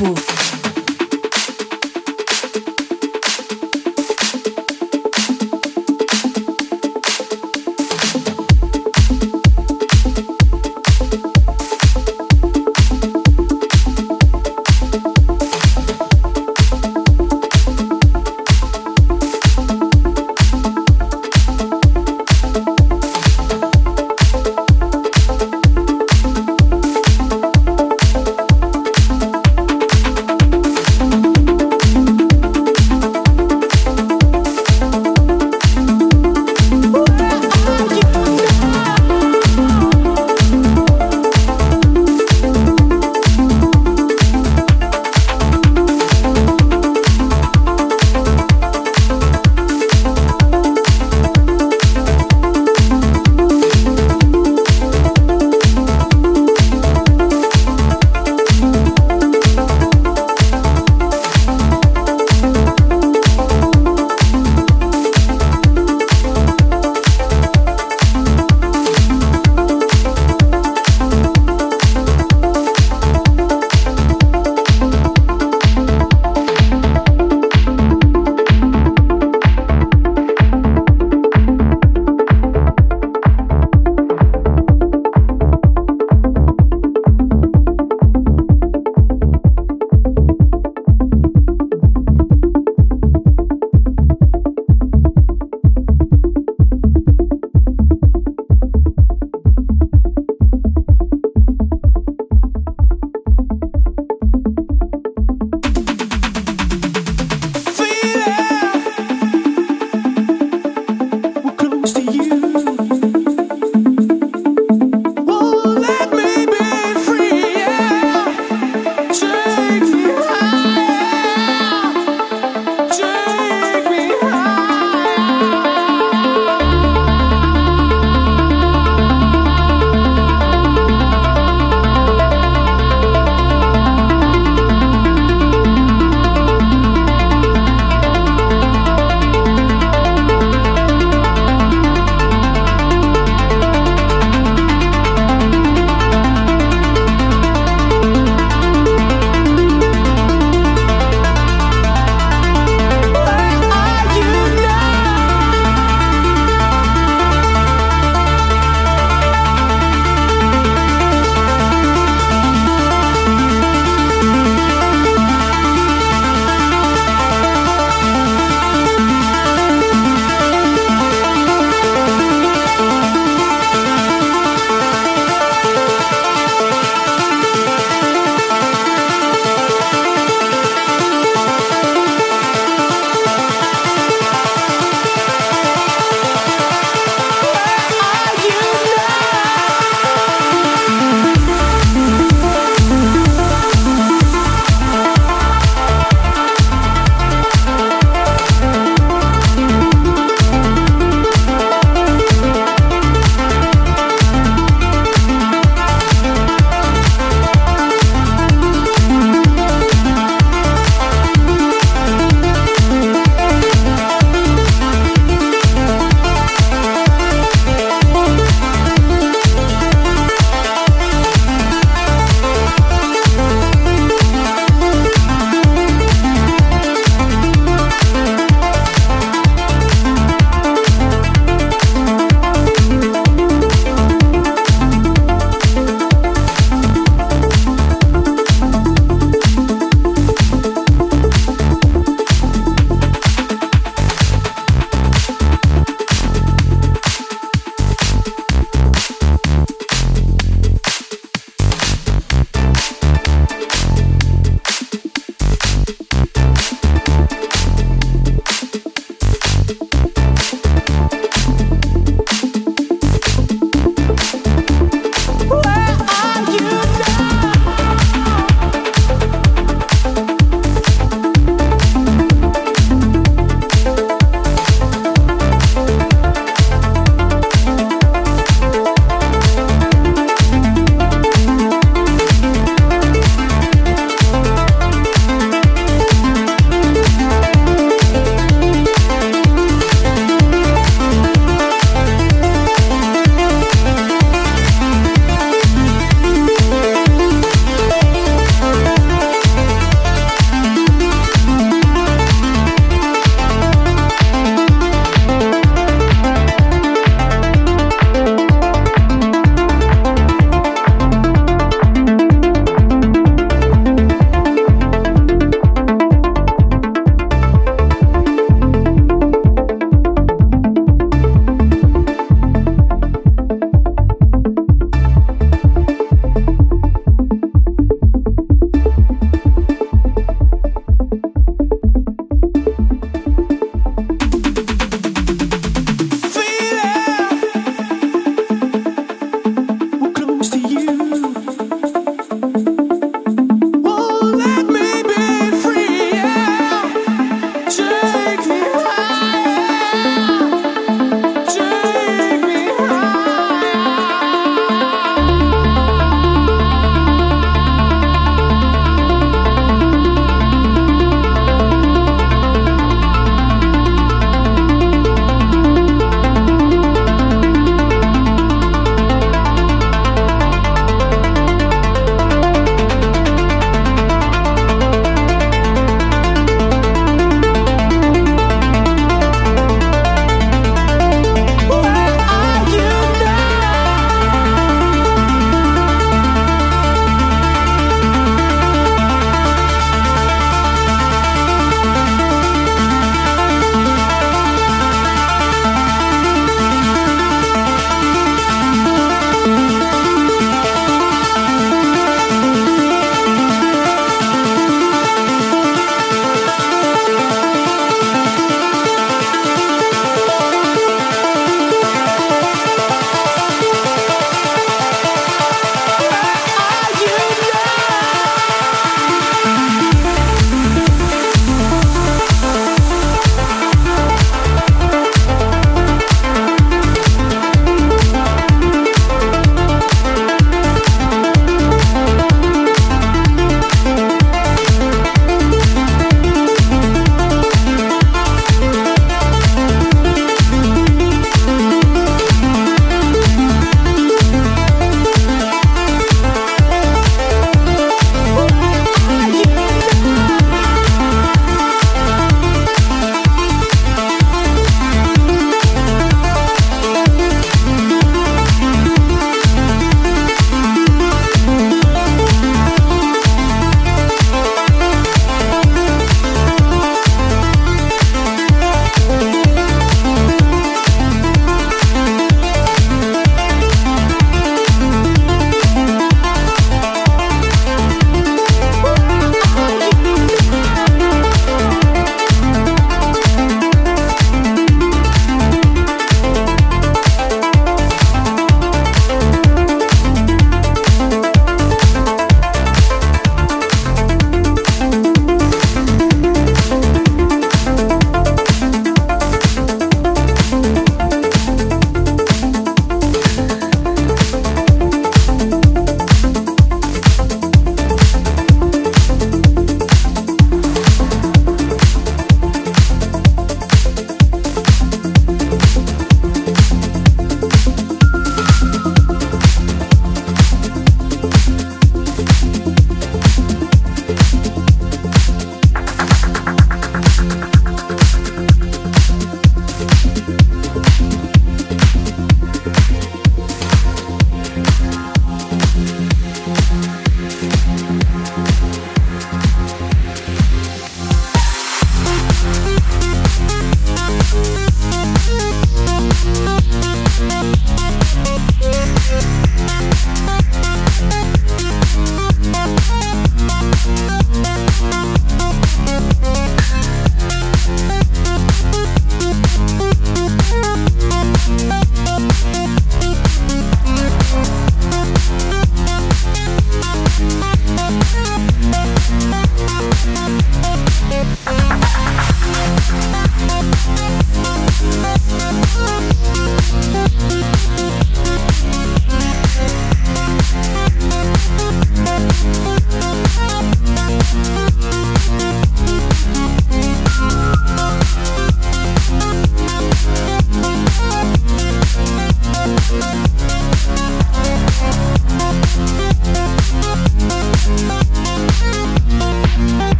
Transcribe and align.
Papo. 0.00 0.49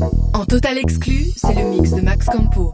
Campo. 0.00 0.46
Total 0.48 0.78
exclu, 0.78 1.26
c'est 1.36 1.54
le 1.54 1.64
mix 1.68 1.90
de 1.90 2.00
Max 2.00 2.26
Campo. 2.26 2.72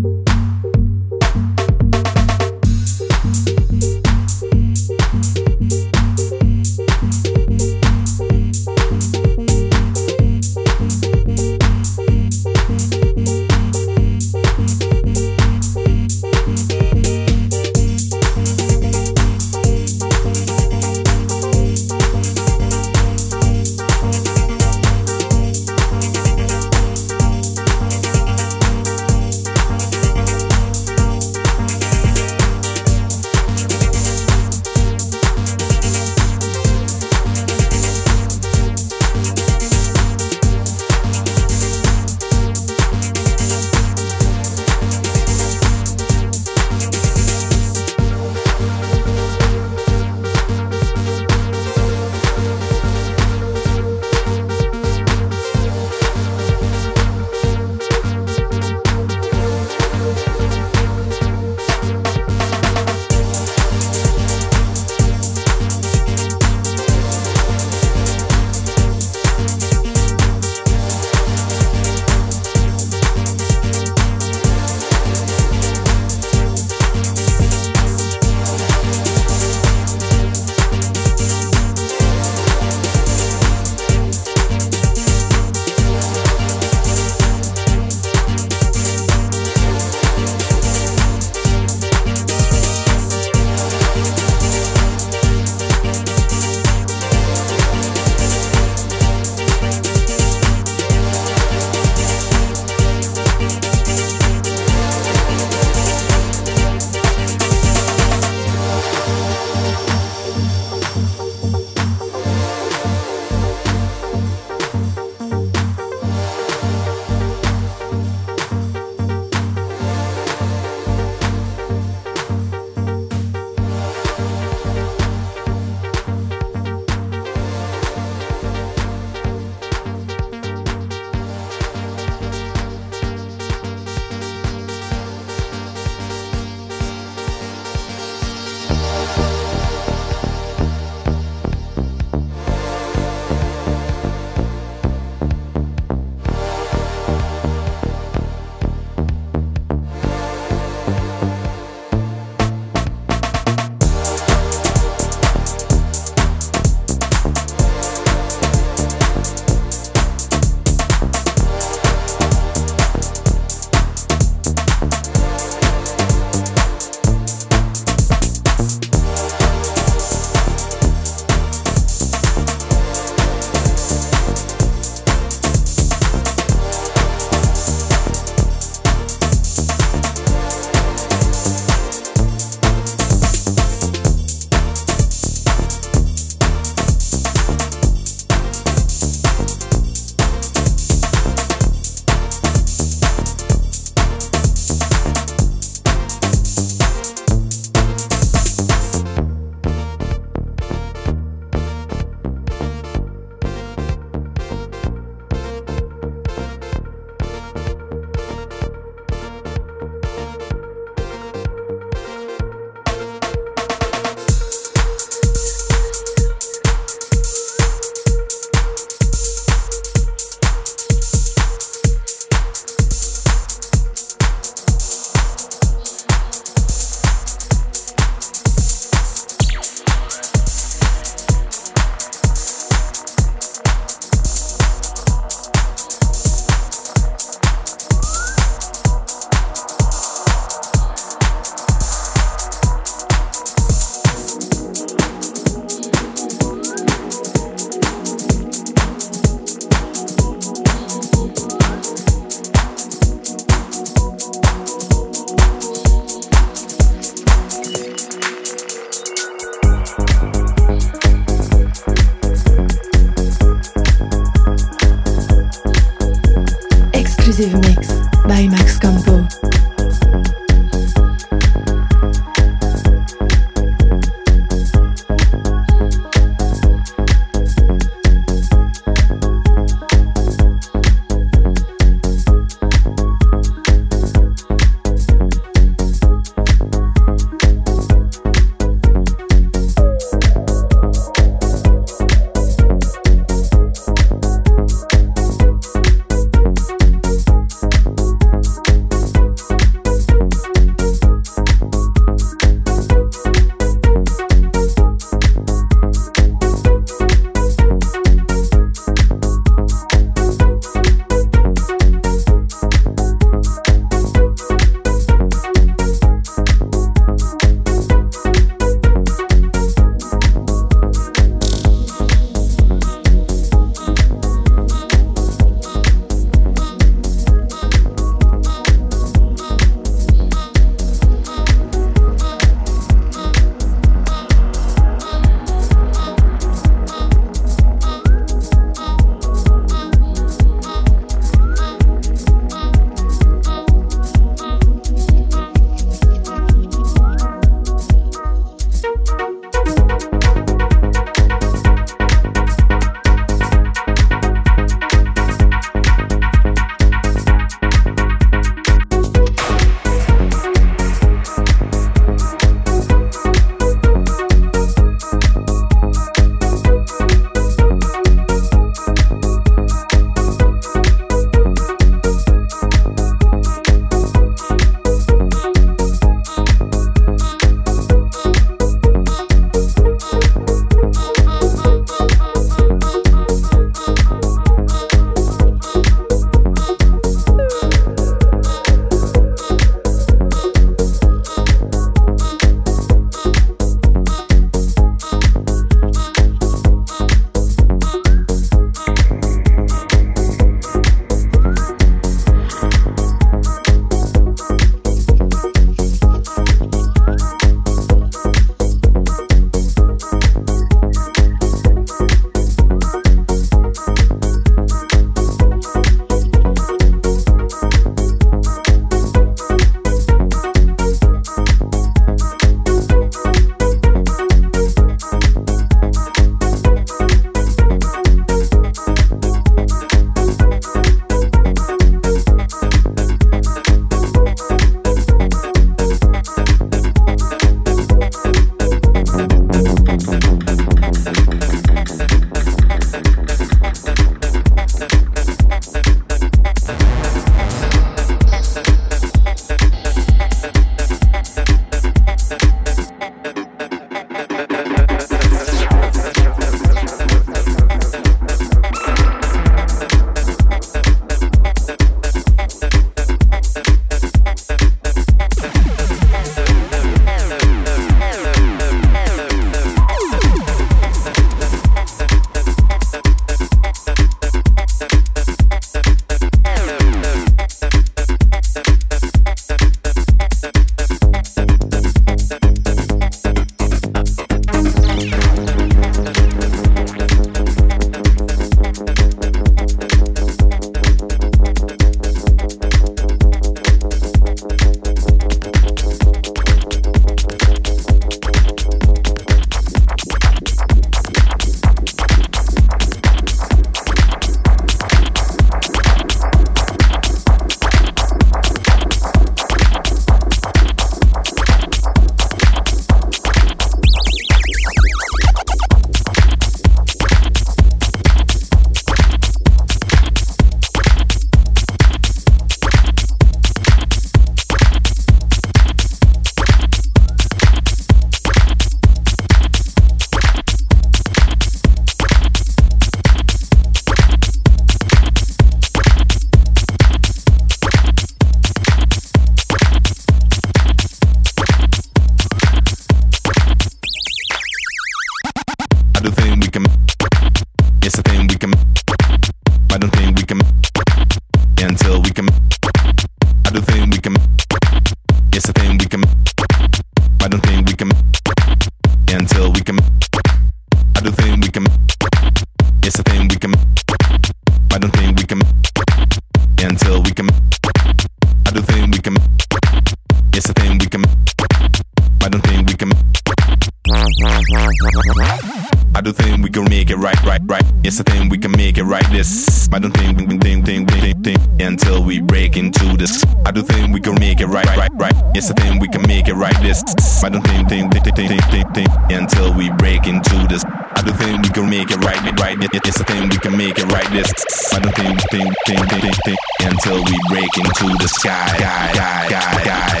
This. 594.10 594.32
Think, 594.70 594.94
think, 594.96 595.20
think, 595.30 595.54
think, 595.66 595.90
think, 595.90 596.16
think 596.24 596.38
until 596.60 597.02
we 597.04 597.18
break 597.28 597.56
into 597.56 597.96
the 597.98 598.08
sky. 598.08 598.56
Guy, 598.58 598.92
guy, 598.92 599.28
guy, 599.28 600.00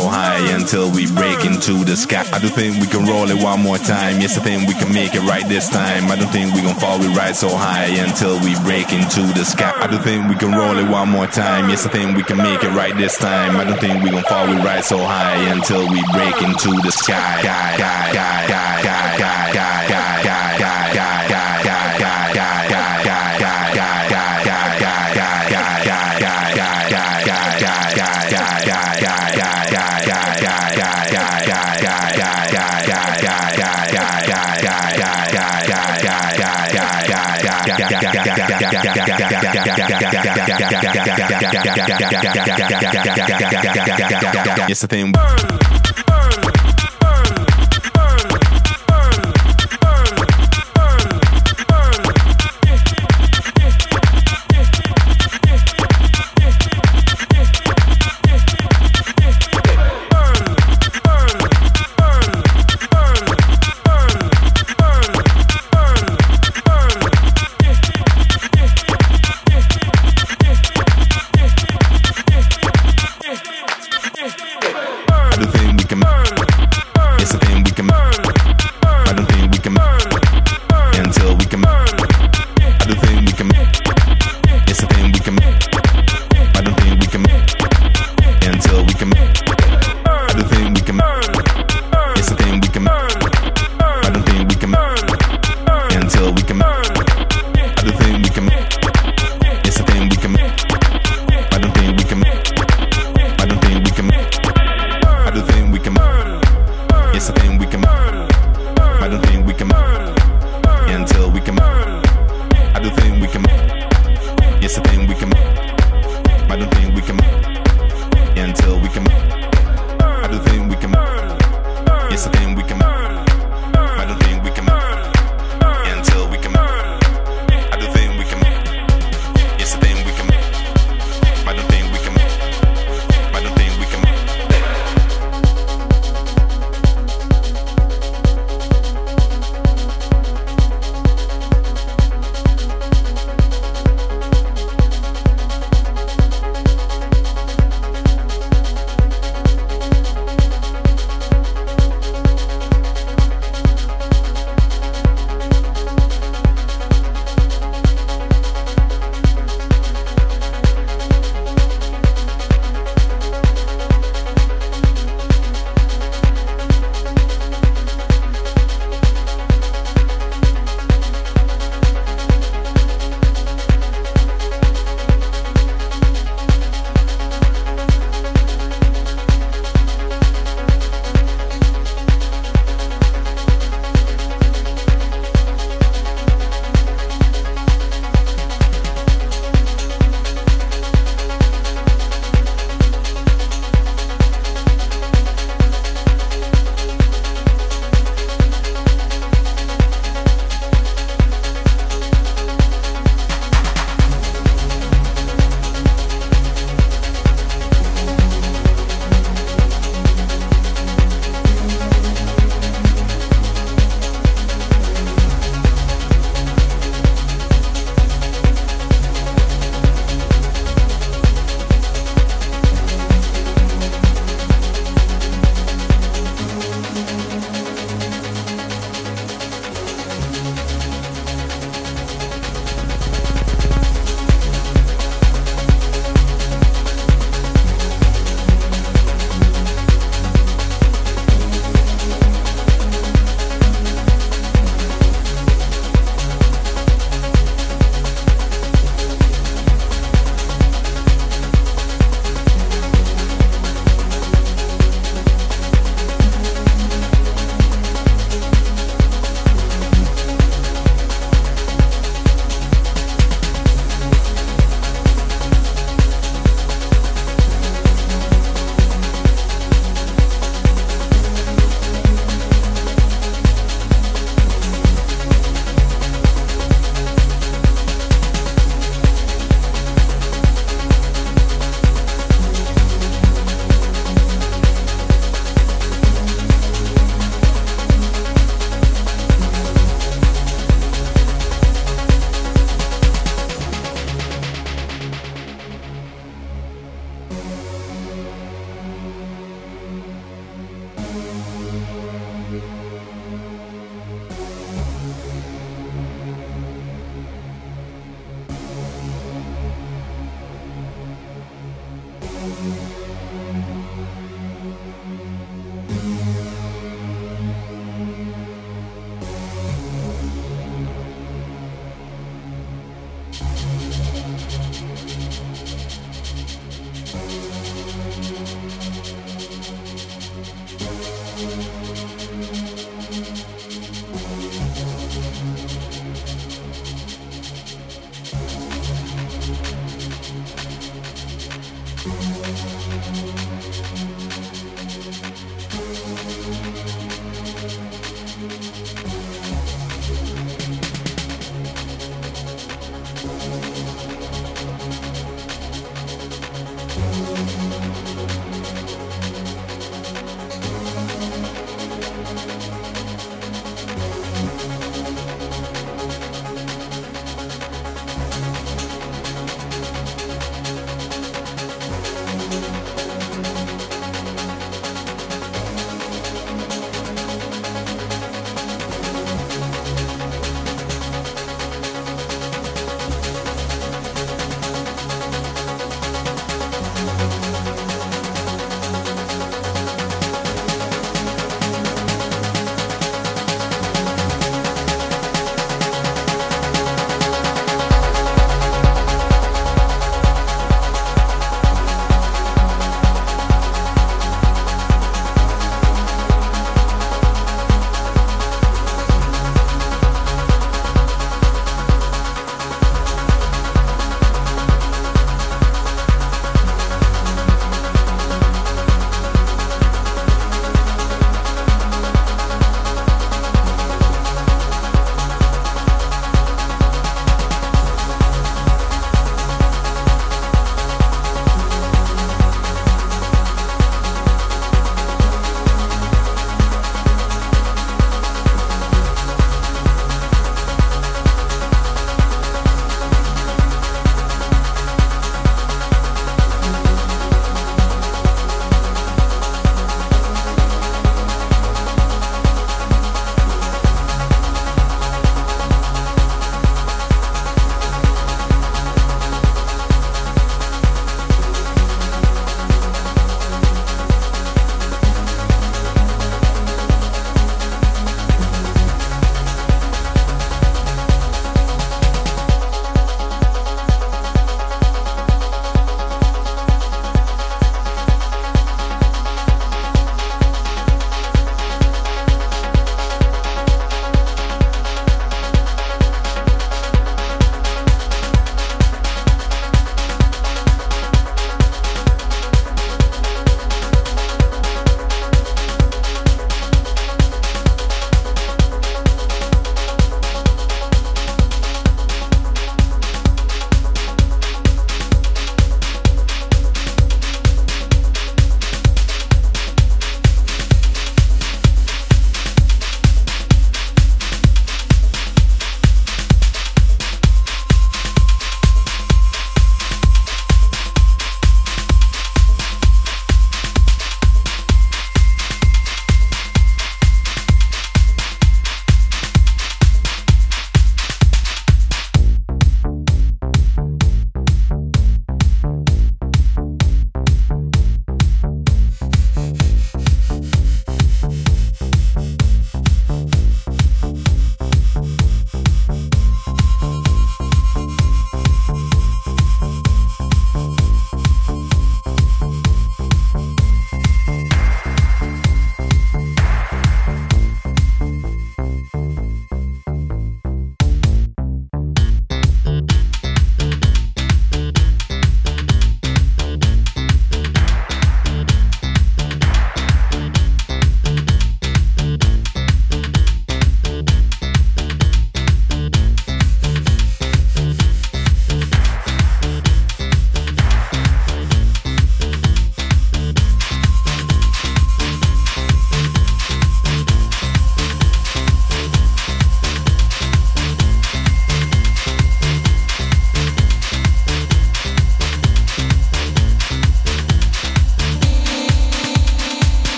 so 0.00 0.08
high 0.08 0.44
until 0.52 0.90
we 0.90 1.10
break 1.12 1.44
into 1.46 1.82
the 1.84 1.96
sky. 1.96 2.24
I 2.30 2.38
don't 2.38 2.52
think 2.52 2.80
we 2.80 2.86
can 2.86 3.06
roll 3.06 3.30
it 3.30 3.40
one 3.42 3.60
more 3.60 3.78
time. 3.78 4.20
Yes, 4.20 4.36
I 4.36 4.42
think 4.42 4.68
we 4.68 4.74
can 4.74 4.92
make 4.92 5.14
it 5.14 5.22
right 5.22 5.46
this 5.48 5.70
time. 5.70 6.10
I 6.12 6.16
don't 6.16 6.28
think 6.28 6.54
we 6.54 6.60
gon' 6.60 6.74
fall, 6.74 6.98
we 6.98 7.08
ride 7.16 7.36
so 7.36 7.48
high 7.48 7.88
until 8.04 8.38
we 8.44 8.52
break 8.68 8.92
into 8.92 9.22
the 9.32 9.44
sky. 9.44 9.72
I 9.74 9.86
don't 9.86 10.02
think 10.02 10.28
we 10.28 10.36
can 10.36 10.52
roll 10.52 10.76
it 10.76 10.88
one 10.90 11.08
more 11.08 11.26
time. 11.26 11.70
Yes, 11.70 11.86
I 11.86 11.90
think 11.90 12.14
we 12.14 12.24
can 12.24 12.36
make 12.36 12.62
it 12.62 12.72
right 12.76 12.94
this 12.96 13.16
time. 13.16 13.56
I 13.56 13.64
don't 13.64 13.80
think 13.80 14.02
we 14.04 14.10
gon' 14.10 14.24
fall, 14.24 14.46
we 14.46 14.56
ride 14.56 14.84
so 14.84 14.98
high 14.98 15.40
until 15.56 15.88
we 15.88 16.00
break 16.12 16.36
into 16.42 16.70
the 16.82 16.92
sky. 16.92 17.40
Guy, 17.42 17.78
guy, 17.78 18.12
guy, 18.12 18.48
guy, 18.48 18.82
guy, 18.84 19.16
guy, 19.16 19.54
guy, 19.54 19.88
guy. 19.88 20.06
It's 28.56 28.92
the 28.92 29.08
thing. 29.08 29.26
I 29.28 29.35
don't 41.76 41.92
thing. 44.86 45.12
we 45.12 45.65